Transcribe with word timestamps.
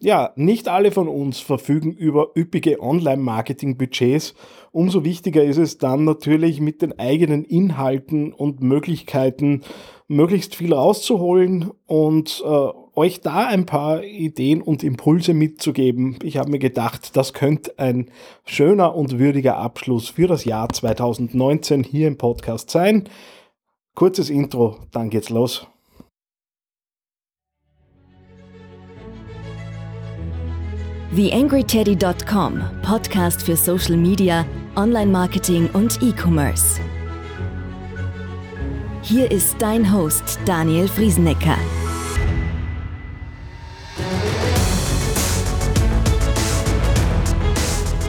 Ja, 0.00 0.32
nicht 0.36 0.68
alle 0.68 0.92
von 0.92 1.08
uns 1.08 1.40
verfügen 1.40 1.92
über 1.92 2.28
üppige 2.36 2.80
Online-Marketing-Budgets. 2.80 4.34
Umso 4.70 5.02
wichtiger 5.02 5.42
ist 5.42 5.56
es 5.56 5.78
dann 5.78 6.04
natürlich 6.04 6.60
mit 6.60 6.82
den 6.82 6.96
eigenen 7.00 7.44
Inhalten 7.44 8.32
und 8.32 8.62
Möglichkeiten 8.62 9.62
möglichst 10.06 10.54
viel 10.54 10.72
rauszuholen 10.72 11.72
und 11.86 12.42
äh, 12.46 12.68
euch 12.94 13.20
da 13.22 13.46
ein 13.46 13.66
paar 13.66 14.04
Ideen 14.04 14.62
und 14.62 14.84
Impulse 14.84 15.34
mitzugeben. 15.34 16.16
Ich 16.22 16.36
habe 16.36 16.50
mir 16.50 16.60
gedacht, 16.60 17.16
das 17.16 17.32
könnte 17.32 17.76
ein 17.78 18.10
schöner 18.44 18.94
und 18.94 19.18
würdiger 19.18 19.56
Abschluss 19.56 20.08
für 20.08 20.28
das 20.28 20.44
Jahr 20.44 20.68
2019 20.68 21.82
hier 21.82 22.06
im 22.06 22.18
Podcast 22.18 22.70
sein. 22.70 23.08
Kurzes 23.94 24.30
Intro, 24.30 24.76
dann 24.92 25.10
geht's 25.10 25.28
los. 25.28 25.66
TheAngryTeddy.com, 31.14 32.60
Podcast 32.82 33.42
für 33.42 33.56
Social 33.56 33.96
Media, 33.96 34.44
Online-Marketing 34.76 35.70
und 35.72 36.02
E-Commerce. 36.02 36.80
Hier 39.00 39.30
ist 39.30 39.56
dein 39.58 39.90
Host 39.90 40.38
Daniel 40.44 40.86
Friesenecker. 40.86 41.56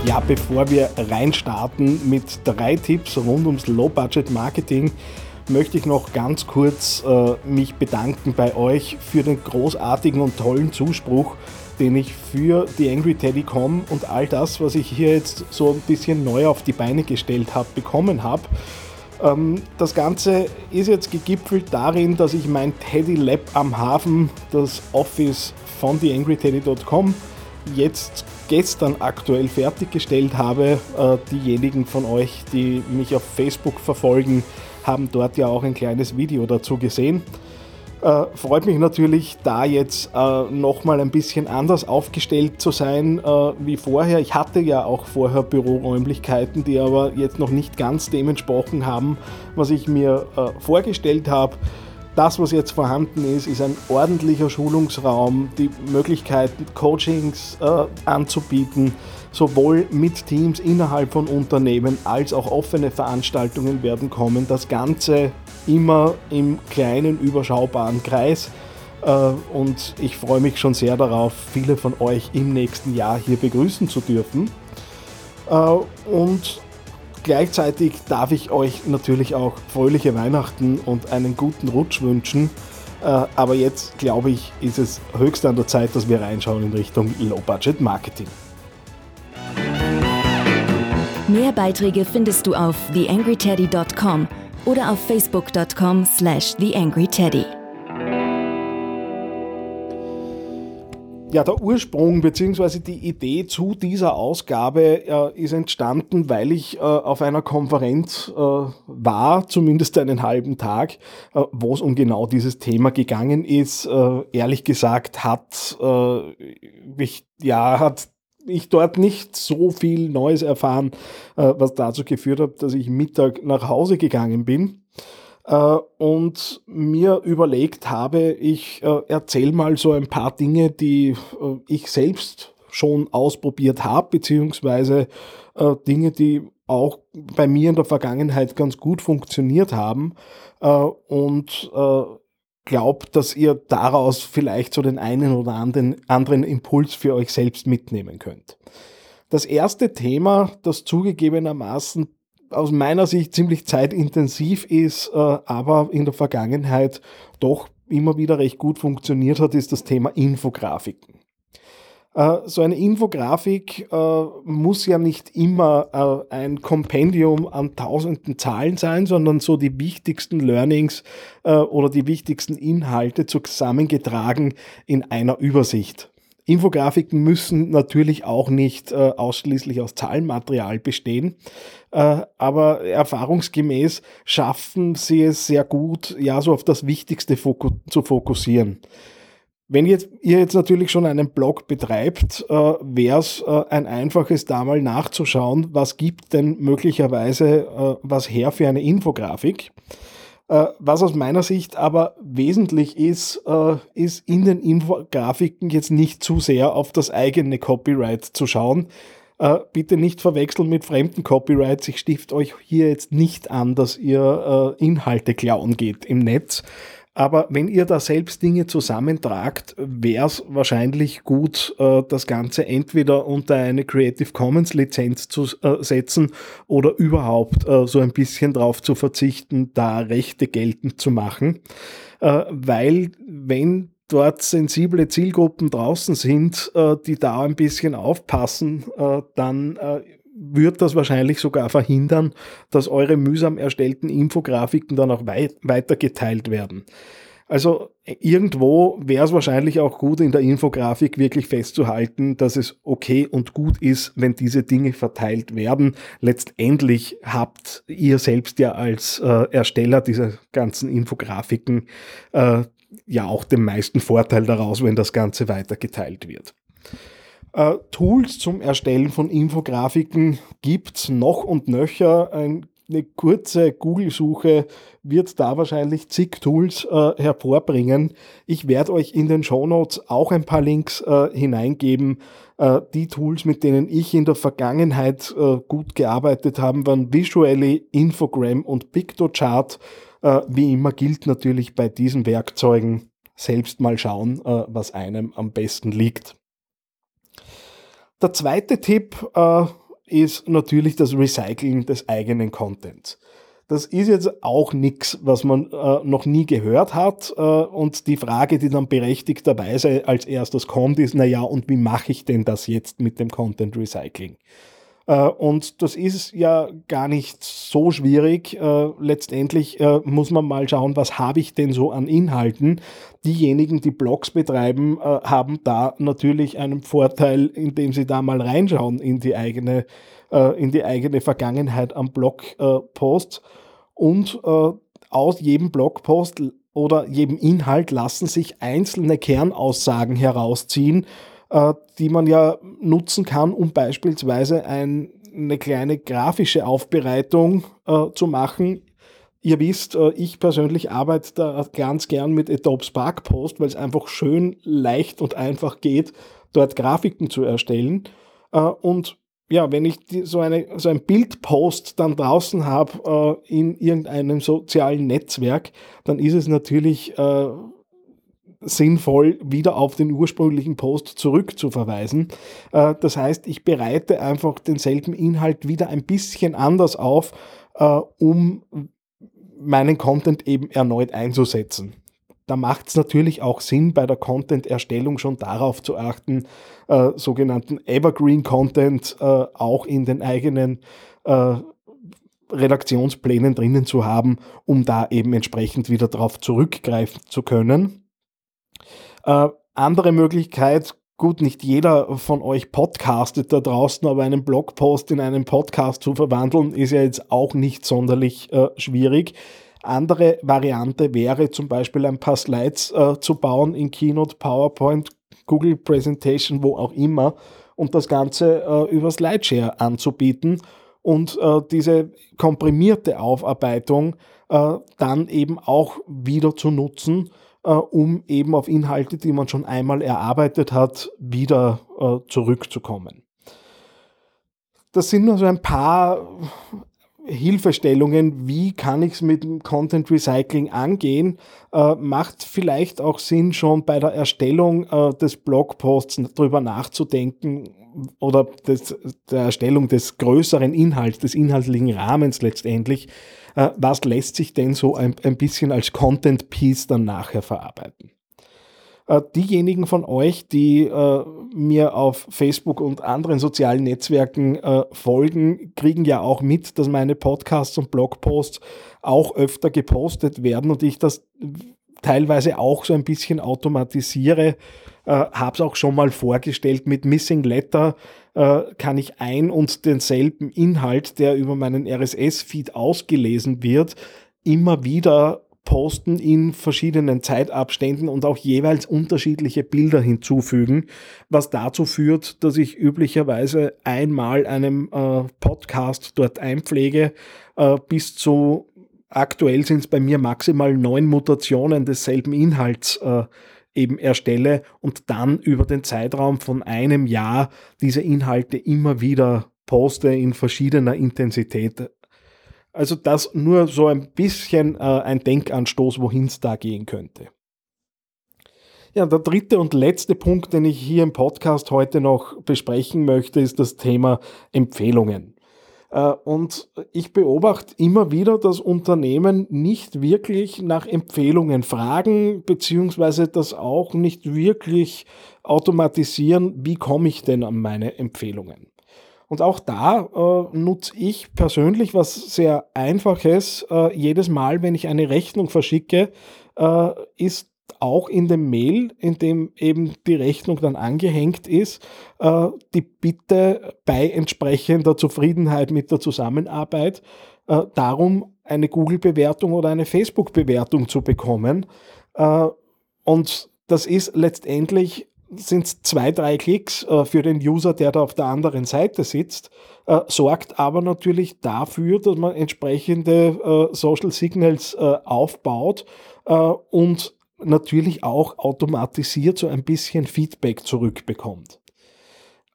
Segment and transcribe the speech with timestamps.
[0.03, 4.91] Ja, bevor wir reinstarten mit drei Tipps rund ums Low-Budget-Marketing,
[5.47, 10.73] möchte ich noch ganz kurz äh, mich bedanken bei euch für den großartigen und tollen
[10.73, 11.37] Zuspruch,
[11.79, 15.81] den ich für die Angry Teddy.com und all das, was ich hier jetzt so ein
[15.87, 18.43] bisschen neu auf die Beine gestellt habe, bekommen habe.
[19.21, 24.81] Ähm, das Ganze ist jetzt gegipfelt darin, dass ich mein Teddy Lab am Hafen, das
[24.91, 27.13] Office von theangryteddy.com,
[27.75, 30.79] jetzt gestern aktuell fertiggestellt habe.
[30.97, 34.43] Äh, diejenigen von euch, die mich auf Facebook verfolgen,
[34.83, 37.21] haben dort ja auch ein kleines Video dazu gesehen.
[38.01, 43.23] Äh, freut mich natürlich, da jetzt äh, nochmal ein bisschen anders aufgestellt zu sein äh,
[43.59, 44.19] wie vorher.
[44.19, 49.17] Ich hatte ja auch vorher Büroräumlichkeiten, die aber jetzt noch nicht ganz dem entsprochen haben,
[49.55, 51.57] was ich mir äh, vorgestellt habe.
[52.15, 58.93] Das, was jetzt vorhanden ist, ist ein ordentlicher Schulungsraum, die Möglichkeit, Coachings äh, anzubieten,
[59.33, 64.47] sowohl mit Teams innerhalb von Unternehmen als auch offene Veranstaltungen werden kommen.
[64.47, 65.31] Das Ganze
[65.69, 68.49] immer im kleinen, überschaubaren Kreis.
[69.01, 69.11] Äh,
[69.53, 73.87] und ich freue mich schon sehr darauf, viele von euch im nächsten Jahr hier begrüßen
[73.87, 74.49] zu dürfen.
[75.49, 76.61] Äh, und
[77.23, 82.49] gleichzeitig darf ich euch natürlich auch fröhliche Weihnachten und einen guten Rutsch wünschen.
[83.01, 86.73] Äh, aber jetzt glaube ich, ist es höchst an der Zeit, dass wir reinschauen in
[86.73, 88.27] Richtung Low-Budget Marketing.
[91.29, 94.27] Mehr Beiträge findest du auf theangryteddy.com
[94.69, 97.45] oder auf facebook.com slash theangryteddy.
[101.31, 102.79] Ja, der Ursprung bzw.
[102.79, 108.35] die Idee zu dieser Ausgabe äh, ist entstanden, weil ich äh, auf einer Konferenz äh,
[108.35, 110.97] war, zumindest einen halben Tag,
[111.35, 113.85] äh, wo es um genau dieses Thema gegangen ist.
[113.85, 116.31] Äh, ehrlich gesagt hat, äh,
[116.97, 118.09] ich, ja, hat
[118.49, 120.91] ich dort nicht so viel Neues erfahren,
[121.35, 124.83] äh, was dazu geführt hat, dass ich Mittag nach Hause gegangen bin
[125.45, 131.15] äh, und mir überlegt habe, ich äh, erzähle mal so ein paar Dinge, die
[131.67, 135.07] ich selbst schon ausprobiert habe, beziehungsweise
[135.87, 136.99] Dinge, die auch
[137.35, 140.13] bei mir in der Vergangenheit ganz gut funktioniert haben
[140.59, 141.71] und
[142.69, 148.19] glaubt, dass ihr daraus vielleicht so den einen oder anderen, Impuls für euch selbst mitnehmen
[148.19, 148.57] könnt.
[149.29, 152.07] Das erste Thema, das zugegebenermaßen
[152.51, 157.01] aus meiner Sicht ziemlich zeitintensiv ist, äh, aber in der Vergangenheit
[157.39, 161.15] doch immer wieder recht gut funktioniert hat, ist das Thema Infografiken.
[162.15, 168.77] Äh, so eine Infografik äh, muss ja nicht immer äh, ein Kompendium an tausenden Zahlen
[168.77, 171.03] sein, sondern so die wichtigsten Learnings
[171.43, 174.53] oder die wichtigsten Inhalte zusammengetragen
[174.85, 176.11] in einer Übersicht.
[176.45, 181.35] Infografiken müssen natürlich auch nicht ausschließlich aus Zahlenmaterial bestehen,
[181.91, 188.79] aber erfahrungsgemäß schaffen sie es sehr gut, ja, so auf das Wichtigste zu fokussieren.
[189.71, 194.45] Wenn jetzt, ihr jetzt natürlich schon einen Blog betreibt, äh, wäre es äh, ein einfaches,
[194.45, 199.71] da mal nachzuschauen, was gibt denn möglicherweise äh, was her für eine Infografik.
[200.47, 206.23] Äh, was aus meiner Sicht aber wesentlich ist, äh, ist in den Infografiken jetzt nicht
[206.23, 208.87] zu sehr auf das eigene Copyright zu schauen.
[209.37, 211.87] Äh, bitte nicht verwechseln mit fremden Copyrights.
[211.87, 216.63] Ich stift euch hier jetzt nicht an, dass ihr Inhalte klauen geht im Netz
[217.19, 223.27] aber wenn ihr da selbst Dinge zusammentragt, wäre es wahrscheinlich gut, äh, das Ganze entweder
[223.27, 226.31] unter eine Creative Commons Lizenz zu äh, setzen
[226.67, 231.59] oder überhaupt äh, so ein bisschen darauf zu verzichten, da Rechte geltend zu machen.
[232.21, 236.69] Weil wenn dort sensible Zielgruppen draußen sind,
[237.07, 238.83] die da ein bisschen aufpassen,
[239.35, 239.79] dann
[240.39, 242.33] wird das wahrscheinlich sogar verhindern,
[242.71, 246.85] dass eure mühsam erstellten Infografiken dann auch weit, weitergeteilt werden.
[247.49, 253.25] Also irgendwo wäre es wahrscheinlich auch gut, in der Infografik wirklich festzuhalten, dass es okay
[253.25, 255.95] und gut ist, wenn diese Dinge verteilt werden.
[256.19, 261.87] Letztendlich habt ihr selbst ja als äh, Ersteller dieser ganzen Infografiken
[262.33, 262.65] äh,
[263.07, 266.53] ja auch den meisten Vorteil daraus, wenn das Ganze weitergeteilt wird.
[267.53, 272.33] Äh, Tools zum Erstellen von Infografiken gibt es noch und nöcher.
[272.33, 274.65] Ein eine kurze Google-Suche
[275.03, 278.13] wird da wahrscheinlich zig Tools äh, hervorbringen.
[278.47, 282.19] Ich werde euch in den Show Notes auch ein paar Links äh, hineingeben.
[282.57, 287.87] Äh, die Tools, mit denen ich in der Vergangenheit äh, gut gearbeitet habe, waren Visually,
[287.91, 289.79] Infogram und Pictochart.
[290.21, 295.93] Äh, wie immer gilt natürlich bei diesen Werkzeugen selbst mal schauen, was einem am besten
[295.93, 296.38] liegt.
[298.21, 299.15] Der zweite Tipp,
[300.09, 303.19] ist natürlich das Recyceln des eigenen Contents.
[303.67, 307.31] Das ist jetzt auch nichts, was man äh, noch nie gehört hat.
[307.37, 312.11] Äh, und die Frage, die dann berechtigterweise als erstes kommt, ist, naja, und wie mache
[312.11, 314.37] ich denn das jetzt mit dem Content Recycling?
[315.09, 318.55] Äh, und das ist ja gar nicht so schwierig.
[318.55, 322.79] Äh, letztendlich äh, muss man mal schauen, was habe ich denn so an Inhalten.
[323.25, 329.19] Diejenigen, die Blogs betreiben, haben da natürlich einen Vorteil, indem sie da mal reinschauen in
[329.19, 329.85] die eigene,
[330.55, 333.41] in die eigene Vergangenheit am Blogpost.
[333.93, 334.39] Und
[335.09, 336.41] aus jedem Blogpost
[336.73, 341.05] oder jedem Inhalt lassen sich einzelne Kernaussagen herausziehen,
[341.97, 348.83] die man ja nutzen kann, um beispielsweise ein, eine kleine grafische Aufbereitung äh, zu machen.
[349.41, 353.75] Ihr wisst, äh, ich persönlich arbeite da ganz gern mit Adobe Spark Post, weil es
[353.75, 356.13] einfach schön leicht und einfach geht,
[356.53, 358.03] dort Grafiken zu erstellen.
[358.51, 359.17] Äh, und
[359.51, 365.07] ja, wenn ich so, eine, so ein Bildpost dann draußen habe äh, in irgendeinem sozialen
[365.07, 365.71] Netzwerk,
[366.03, 367.47] dann ist es natürlich äh,
[368.61, 372.27] sinnvoll, wieder auf den ursprünglichen Post zurückzuverweisen.
[372.71, 377.31] Äh, das heißt, ich bereite einfach denselben Inhalt wieder ein bisschen anders auf,
[377.75, 378.63] äh, um
[379.59, 381.95] meinen Content eben erneut einzusetzen.
[382.47, 386.47] Da macht es natürlich auch Sinn, bei der Content-Erstellung schon darauf zu achten,
[386.87, 390.79] äh, sogenannten Evergreen-Content auch in den eigenen
[392.51, 397.98] Redaktionsplänen drinnen zu haben, um da eben entsprechend wieder darauf zurückgreifen zu können.
[399.23, 405.19] Äh, andere Möglichkeit, gut, nicht jeder von euch podcastet da draußen, aber einen Blogpost in
[405.19, 409.33] einen Podcast zu verwandeln, ist ja jetzt auch nicht sonderlich äh, schwierig.
[409.83, 415.09] Andere Variante wäre zum Beispiel ein paar Slides äh, zu bauen in Keynote, PowerPoint,
[415.45, 417.35] Google Presentation, wo auch immer
[417.75, 420.61] und das Ganze äh, über Slideshare anzubieten
[421.01, 424.15] und äh, diese komprimierte Aufarbeitung
[424.49, 427.29] äh, dann eben auch wieder zu nutzen
[427.63, 433.23] äh, um eben auf Inhalte, die man schon einmal erarbeitet hat, wieder äh, zurückzukommen.
[434.91, 436.39] Das sind nur so ein paar
[437.25, 441.37] Hilfestellungen, wie kann ich es mit dem Content Recycling angehen,
[441.73, 447.69] äh, macht vielleicht auch Sinn, schon bei der Erstellung äh, des Blogposts darüber nachzudenken
[448.19, 448.95] oder des,
[449.29, 453.07] der Erstellung des größeren Inhalts, des inhaltlichen Rahmens letztendlich,
[453.55, 458.11] äh, was lässt sich denn so ein, ein bisschen als Content Piece dann nachher verarbeiten.
[459.09, 465.73] Äh, diejenigen von euch, die äh, mir auf Facebook und anderen sozialen Netzwerken äh, folgen,
[465.75, 468.59] kriegen ja auch mit, dass meine Podcasts und Blogposts
[469.01, 471.25] auch öfter gepostet werden und ich das
[472.03, 474.57] teilweise auch so ein bisschen automatisiere.
[475.05, 477.95] Äh, Habe es auch schon mal vorgestellt mit Missing Letter
[478.77, 483.95] kann ich ein und denselben Inhalt, der über meinen RSS-Feed ausgelesen wird,
[484.45, 490.87] immer wieder posten in verschiedenen Zeitabständen und auch jeweils unterschiedliche Bilder hinzufügen,
[491.29, 497.13] was dazu führt, dass ich üblicherweise einmal einem äh, Podcast dort einpflege,
[497.55, 498.65] äh, bis zu
[499.09, 503.25] aktuell sind es bei mir maximal neun Mutationen desselben Inhalts äh,
[503.75, 510.09] eben erstelle und dann über den Zeitraum von einem Jahr diese Inhalte immer wieder poste
[510.09, 511.91] in verschiedener Intensität.
[512.71, 517.29] Also das nur so ein bisschen äh, ein Denkanstoß, wohin es da gehen könnte.
[518.93, 523.39] Ja, der dritte und letzte Punkt, den ich hier im Podcast heute noch besprechen möchte,
[523.39, 524.19] ist das Thema
[524.51, 525.35] Empfehlungen.
[525.91, 533.53] Äh, und ich beobachte immer wieder, dass Unternehmen nicht wirklich nach Empfehlungen fragen, beziehungsweise das
[533.53, 535.05] auch nicht wirklich
[535.43, 538.68] automatisieren, wie komme ich denn an meine Empfehlungen.
[539.29, 543.65] Und auch da äh, nutze ich persönlich was sehr Einfaches.
[543.69, 546.11] Äh, jedes Mal, wenn ich eine Rechnung verschicke,
[546.57, 551.85] äh, ist auch in dem Mail, in dem eben die Rechnung dann angehängt ist,
[552.17, 557.03] äh, die Bitte bei entsprechender Zufriedenheit mit der Zusammenarbeit
[557.47, 561.67] äh, darum, eine Google-Bewertung oder eine Facebook-Bewertung zu bekommen.
[562.15, 562.47] Äh,
[563.03, 568.01] und das ist letztendlich sind es zwei, drei Klicks äh, für den User, der da
[568.01, 569.51] auf der anderen Seite sitzt,
[569.85, 575.85] äh, sorgt aber natürlich dafür, dass man entsprechende äh, Social Signals äh, aufbaut
[576.25, 581.59] äh, und natürlich auch automatisiert so ein bisschen Feedback zurückbekommt.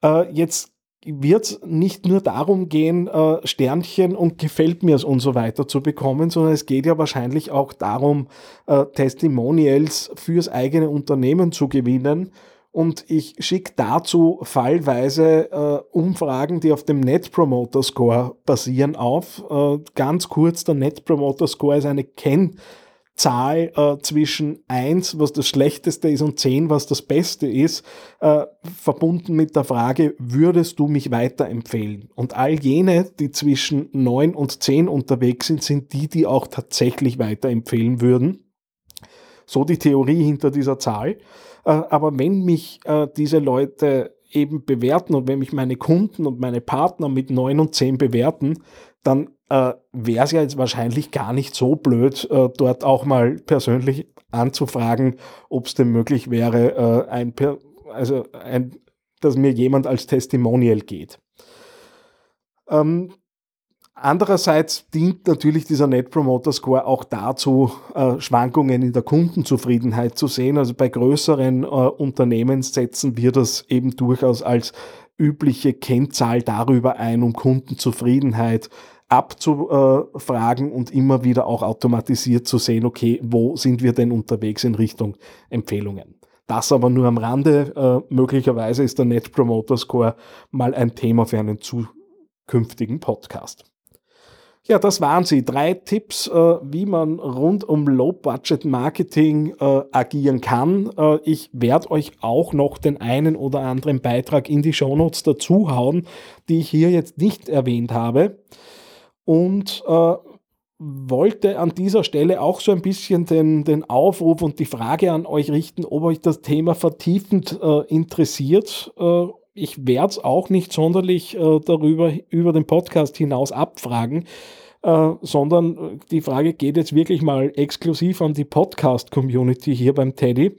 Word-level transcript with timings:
Äh, 0.03 0.31
jetzt 0.31 0.71
wird 1.07 1.43
es 1.43 1.61
nicht 1.63 2.07
nur 2.07 2.19
darum 2.19 2.67
gehen, 2.67 3.07
Sternchen 3.43 4.15
und 4.15 4.39
gefällt 4.39 4.81
mir's 4.81 5.03
und 5.03 5.19
so 5.19 5.35
weiter 5.35 5.67
zu 5.67 5.83
bekommen, 5.83 6.31
sondern 6.31 6.53
es 6.53 6.65
geht 6.65 6.87
ja 6.87 6.97
wahrscheinlich 6.97 7.51
auch 7.51 7.73
darum, 7.73 8.27
Testimonials 8.95 10.09
fürs 10.15 10.49
eigene 10.49 10.89
Unternehmen 10.89 11.51
zu 11.51 11.69
gewinnen. 11.69 12.31
Und 12.75 13.05
ich 13.07 13.35
schicke 13.39 13.71
dazu 13.77 14.39
fallweise 14.41 15.49
äh, 15.49 15.97
Umfragen, 15.97 16.59
die 16.59 16.73
auf 16.73 16.83
dem 16.83 16.99
Net 16.99 17.31
Promoter 17.31 17.81
Score 17.81 18.35
basieren, 18.45 18.97
auf. 18.97 19.45
Äh, 19.49 19.77
ganz 19.95 20.27
kurz, 20.27 20.65
der 20.65 20.75
Net 20.75 21.05
Promoter 21.05 21.47
Score 21.47 21.77
ist 21.77 21.85
eine 21.85 22.03
Kenn- 22.03 22.57
Zahl 23.15 23.71
äh, 23.77 23.95
zwischen 24.01 24.59
1, 24.67 25.17
was 25.19 25.31
das 25.31 25.47
Schlechteste 25.47 26.09
ist, 26.09 26.21
und 26.21 26.37
10, 26.37 26.69
was 26.69 26.85
das 26.85 27.01
Beste 27.01 27.47
ist, 27.47 27.85
äh, 28.19 28.45
verbunden 28.77 29.37
mit 29.37 29.55
der 29.55 29.63
Frage, 29.63 30.13
würdest 30.17 30.77
du 30.77 30.89
mich 30.89 31.11
weiterempfehlen? 31.11 32.09
Und 32.13 32.35
all 32.35 32.59
jene, 32.59 33.09
die 33.17 33.31
zwischen 33.31 33.87
9 33.93 34.35
und 34.35 34.61
10 34.61 34.89
unterwegs 34.89 35.47
sind, 35.47 35.63
sind 35.63 35.93
die, 35.93 36.09
die 36.09 36.25
auch 36.27 36.47
tatsächlich 36.47 37.19
weiterempfehlen 37.19 38.01
würden. 38.01 38.51
So 39.45 39.63
die 39.63 39.77
Theorie 39.77 40.21
hinter 40.21 40.51
dieser 40.51 40.77
Zahl. 40.77 41.15
Äh, 41.65 41.71
aber 41.89 42.17
wenn 42.17 42.43
mich 42.43 42.79
äh, 42.85 43.07
diese 43.15 43.39
Leute 43.39 44.15
eben 44.31 44.65
bewerten 44.65 45.15
und 45.15 45.27
wenn 45.27 45.39
mich 45.39 45.53
meine 45.53 45.75
Kunden 45.75 46.25
und 46.25 46.39
meine 46.39 46.61
Partner 46.61 47.09
mit 47.09 47.29
9 47.29 47.59
und 47.59 47.75
10 47.75 47.97
bewerten, 47.97 48.59
dann 49.03 49.29
äh, 49.49 49.73
wäre 49.91 50.25
es 50.25 50.31
ja 50.31 50.41
jetzt 50.41 50.57
wahrscheinlich 50.57 51.11
gar 51.11 51.33
nicht 51.33 51.55
so 51.55 51.75
blöd, 51.75 52.27
äh, 52.31 52.49
dort 52.57 52.83
auch 52.83 53.05
mal 53.05 53.35
persönlich 53.35 54.07
anzufragen, 54.31 55.17
ob 55.49 55.67
es 55.67 55.75
denn 55.75 55.89
möglich 55.89 56.29
wäre, 56.29 57.07
äh, 57.07 57.09
ein, 57.09 57.33
also 57.91 58.25
ein, 58.33 58.75
dass 59.21 59.37
mir 59.37 59.51
jemand 59.51 59.87
als 59.87 60.07
Testimonial 60.07 60.79
geht. 60.79 61.19
Ähm, 62.67 63.13
Andererseits 63.97 64.89
dient 64.89 65.25
natürlich 65.25 65.63
dieser 65.63 65.87
Net 65.87 66.09
Promoter 66.11 66.51
Score 66.51 66.85
auch 66.85 67.05
dazu, 67.05 67.71
äh, 67.93 68.19
Schwankungen 68.19 68.81
in 68.81 68.91
der 68.91 69.03
Kundenzufriedenheit 69.03 70.17
zu 70.17 70.27
sehen. 70.27 70.57
Also 70.57 70.73
bei 70.73 70.89
größeren 70.89 71.63
äh, 71.63 71.67
Unternehmen 71.67 72.61
setzen 72.61 73.15
wir 73.15 73.31
das 73.31 73.63
eben 73.69 73.95
durchaus 73.95 74.43
als 74.43 74.73
übliche 75.17 75.73
Kennzahl 75.73 76.41
darüber 76.41 76.97
ein, 76.97 77.23
um 77.23 77.31
Kundenzufriedenheit 77.31 78.69
abzufragen 79.07 80.73
und 80.73 80.91
immer 80.91 81.23
wieder 81.23 81.47
auch 81.47 81.63
automatisiert 81.63 82.47
zu 82.47 82.57
sehen, 82.57 82.85
okay, 82.85 83.21
wo 83.23 83.55
sind 83.55 83.81
wir 83.81 83.93
denn 83.93 84.11
unterwegs 84.11 84.65
in 84.65 84.75
Richtung 84.75 85.15
Empfehlungen. 85.49 86.19
Das 86.47 86.73
aber 86.73 86.89
nur 86.89 87.05
am 87.05 87.17
Rande. 87.17 88.03
Äh, 88.09 88.13
möglicherweise 88.13 88.83
ist 88.83 88.99
der 88.99 89.05
Net 89.05 89.31
Promoter 89.31 89.77
Score 89.77 90.17
mal 90.51 90.75
ein 90.75 90.95
Thema 90.95 91.25
für 91.25 91.39
einen 91.39 91.59
zukünftigen 91.61 92.99
Podcast. 92.99 93.63
Ja, 94.67 94.79
das 94.79 94.99
waren 94.99 95.25
sie. 95.25 95.45
Drei 95.45 95.75
Tipps, 95.75 96.27
äh, 96.27 96.31
wie 96.33 96.87
man 96.87 97.19
rund 97.19 97.63
um 97.63 97.87
Low-Budget-Marketing 97.87 99.53
äh, 99.59 99.81
agieren 99.91 100.41
kann. 100.41 100.89
Äh, 100.97 101.19
ich 101.23 101.51
werde 101.53 101.91
euch 101.91 102.13
auch 102.21 102.51
noch 102.51 102.79
den 102.79 102.99
einen 102.99 103.35
oder 103.35 103.59
anderen 103.59 104.01
Beitrag 104.01 104.49
in 104.49 104.63
die 104.63 104.73
Shownotes 104.73 105.21
dazuhauen, 105.21 106.07
die 106.49 106.59
ich 106.59 106.69
hier 106.69 106.89
jetzt 106.89 107.19
nicht 107.19 107.47
erwähnt 107.47 107.91
habe 107.91 108.39
und 109.23 109.83
wollte 110.77 111.57
an 111.57 111.69
dieser 111.69 112.03
Stelle 112.03 112.41
auch 112.41 112.59
so 112.59 112.71
ein 112.71 112.81
bisschen 112.81 113.25
den, 113.25 113.63
den 113.63 113.89
Aufruf 113.89 114.41
und 114.41 114.59
die 114.59 114.65
Frage 114.65 115.11
an 115.11 115.25
euch 115.25 115.49
richten, 115.49 115.85
ob 115.85 116.03
euch 116.03 116.19
das 116.19 116.41
Thema 116.41 116.75
vertiefend 116.75 117.57
äh, 117.61 117.81
interessiert. 117.87 118.91
Äh, 118.97 119.27
ich 119.55 119.87
werde 119.87 120.09
es 120.09 120.23
auch 120.23 120.49
nicht 120.49 120.73
sonderlich 120.73 121.35
äh, 121.35 121.59
darüber 121.65 122.11
über 122.29 122.53
den 122.53 122.67
Podcast 122.67 123.17
hinaus 123.17 123.51
abfragen. 123.51 124.25
Äh, 124.83 125.15
sondern 125.21 125.77
äh, 125.77 125.97
die 126.11 126.21
Frage 126.21 126.53
geht 126.53 126.77
jetzt 126.77 126.93
wirklich 126.93 127.23
mal 127.23 127.51
exklusiv 127.55 128.21
an 128.21 128.35
die 128.35 128.45
Podcast-Community 128.45 129.75
hier 129.75 129.95
beim 129.95 130.15
Teddy 130.15 130.57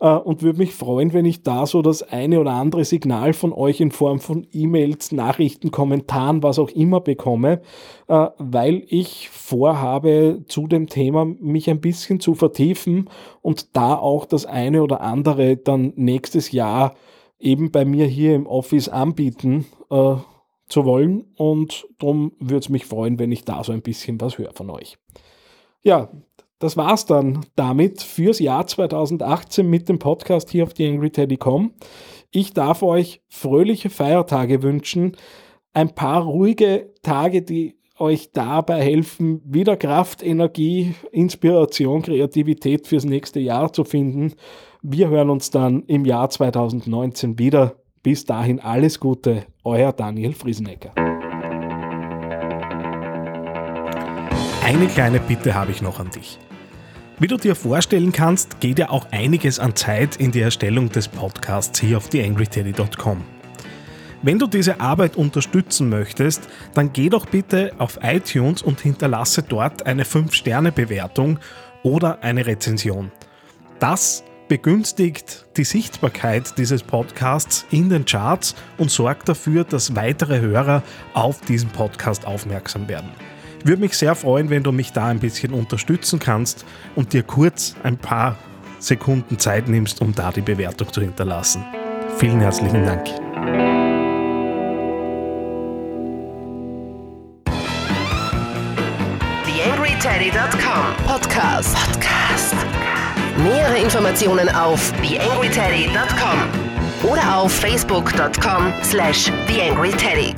äh, 0.00 0.08
und 0.08 0.40
würde 0.40 0.60
mich 0.60 0.72
freuen, 0.72 1.12
wenn 1.12 1.26
ich 1.26 1.42
da 1.42 1.66
so 1.66 1.82
das 1.82 2.02
eine 2.02 2.40
oder 2.40 2.52
andere 2.52 2.86
Signal 2.86 3.34
von 3.34 3.52
euch 3.52 3.82
in 3.82 3.90
Form 3.90 4.18
von 4.18 4.46
E-Mails, 4.50 5.12
Nachrichten, 5.12 5.72
Kommentaren, 5.72 6.42
was 6.42 6.58
auch 6.58 6.70
immer 6.70 7.02
bekomme, 7.02 7.60
äh, 8.08 8.28
weil 8.38 8.82
ich 8.88 9.28
vorhabe, 9.28 10.44
zu 10.46 10.68
dem 10.68 10.86
Thema 10.86 11.26
mich 11.26 11.68
ein 11.68 11.82
bisschen 11.82 12.18
zu 12.18 12.34
vertiefen 12.34 13.10
und 13.42 13.76
da 13.76 13.94
auch 13.94 14.24
das 14.24 14.46
eine 14.46 14.82
oder 14.82 15.02
andere 15.02 15.58
dann 15.58 15.92
nächstes 15.96 16.50
Jahr 16.50 16.94
eben 17.38 17.70
bei 17.70 17.84
mir 17.84 18.06
hier 18.06 18.34
im 18.34 18.46
Office 18.46 18.88
anbieten. 18.88 19.66
Äh, 19.90 20.16
zu 20.68 20.84
wollen 20.84 21.24
und 21.36 21.86
darum 21.98 22.32
würde 22.38 22.58
es 22.58 22.68
mich 22.68 22.86
freuen, 22.86 23.18
wenn 23.18 23.32
ich 23.32 23.44
da 23.44 23.62
so 23.62 23.72
ein 23.72 23.82
bisschen 23.82 24.20
was 24.20 24.38
höre 24.38 24.52
von 24.52 24.70
euch. 24.70 24.98
Ja, 25.82 26.10
das 26.58 26.76
war's 26.76 27.06
dann 27.06 27.46
damit 27.54 28.02
fürs 28.02 28.38
Jahr 28.38 28.66
2018 28.66 29.68
mit 29.68 29.88
dem 29.88 29.98
Podcast 29.98 30.50
hier 30.50 30.64
auf 30.64 30.74
TheAngryTeddy.com. 30.74 31.72
Ich 32.30 32.52
darf 32.52 32.82
euch 32.82 33.20
fröhliche 33.28 33.90
Feiertage 33.90 34.62
wünschen, 34.62 35.16
ein 35.72 35.94
paar 35.94 36.22
ruhige 36.22 36.92
Tage, 37.02 37.42
die 37.42 37.76
euch 37.98 38.32
dabei 38.32 38.82
helfen, 38.82 39.40
wieder 39.44 39.76
Kraft, 39.76 40.22
Energie, 40.22 40.94
Inspiration, 41.12 42.02
Kreativität 42.02 42.86
fürs 42.86 43.04
nächste 43.04 43.40
Jahr 43.40 43.72
zu 43.72 43.84
finden. 43.84 44.34
Wir 44.88 45.08
hören 45.08 45.30
uns 45.30 45.50
dann 45.50 45.82
im 45.88 46.04
Jahr 46.04 46.30
2019 46.30 47.40
wieder. 47.40 47.74
Bis 48.04 48.24
dahin 48.24 48.60
alles 48.60 49.00
Gute, 49.00 49.46
euer 49.64 49.92
Daniel 49.92 50.32
Friesenecker. 50.32 50.92
Eine 54.64 54.86
kleine 54.86 55.18
Bitte 55.18 55.54
habe 55.54 55.72
ich 55.72 55.82
noch 55.82 55.98
an 55.98 56.10
dich. 56.10 56.38
Wie 57.18 57.26
du 57.26 57.36
dir 57.36 57.56
vorstellen 57.56 58.12
kannst, 58.12 58.60
geht 58.60 58.78
ja 58.78 58.90
auch 58.90 59.08
einiges 59.10 59.58
an 59.58 59.74
Zeit 59.74 60.14
in 60.18 60.30
die 60.30 60.40
Erstellung 60.40 60.88
des 60.88 61.08
Podcasts 61.08 61.80
hier 61.80 61.96
auf 61.96 62.08
theangryteddy.com. 62.08 63.24
Wenn 64.22 64.38
du 64.38 64.46
diese 64.46 64.80
Arbeit 64.80 65.16
unterstützen 65.16 65.88
möchtest, 65.88 66.48
dann 66.74 66.92
geh 66.92 67.08
doch 67.08 67.26
bitte 67.26 67.72
auf 67.78 67.98
iTunes 68.04 68.62
und 68.62 68.78
hinterlasse 68.82 69.42
dort 69.42 69.84
eine 69.84 70.04
5-Sterne-Bewertung 70.04 71.40
oder 71.82 72.22
eine 72.22 72.46
Rezension. 72.46 73.10
Das 73.80 74.22
begünstigt 74.48 75.46
die 75.56 75.64
Sichtbarkeit 75.64 76.56
dieses 76.58 76.82
Podcasts 76.82 77.66
in 77.70 77.88
den 77.88 78.04
Charts 78.04 78.54
und 78.78 78.90
sorgt 78.90 79.28
dafür, 79.28 79.64
dass 79.64 79.96
weitere 79.96 80.40
Hörer 80.40 80.82
auf 81.14 81.40
diesen 81.40 81.70
Podcast 81.70 82.26
aufmerksam 82.26 82.88
werden. 82.88 83.10
Ich 83.60 83.66
würde 83.66 83.80
mich 83.80 83.96
sehr 83.96 84.14
freuen, 84.14 84.50
wenn 84.50 84.62
du 84.62 84.70
mich 84.70 84.92
da 84.92 85.06
ein 85.06 85.18
bisschen 85.18 85.52
unterstützen 85.52 86.18
kannst 86.18 86.64
und 86.94 87.12
dir 87.12 87.22
kurz 87.24 87.74
ein 87.82 87.98
paar 87.98 88.36
Sekunden 88.78 89.38
Zeit 89.38 89.68
nimmst, 89.68 90.00
um 90.00 90.14
da 90.14 90.30
die 90.30 90.42
Bewertung 90.42 90.92
zu 90.92 91.00
hinterlassen. 91.00 91.64
Vielen 92.18 92.40
herzlichen 92.40 92.84
Dank. 92.84 93.06
TheAngryTeddy.com 99.44 101.06
Podcast. 101.06 101.76
Podcast. 101.76 102.15
Nähere 103.46 103.78
Informationen 103.78 104.48
auf 104.48 104.92
theangryteddy.com 105.02 107.08
oder 107.08 107.38
auf 107.38 107.52
facebook.com 107.52 108.72
slash 108.82 109.30
theangryteddy. 109.46 110.34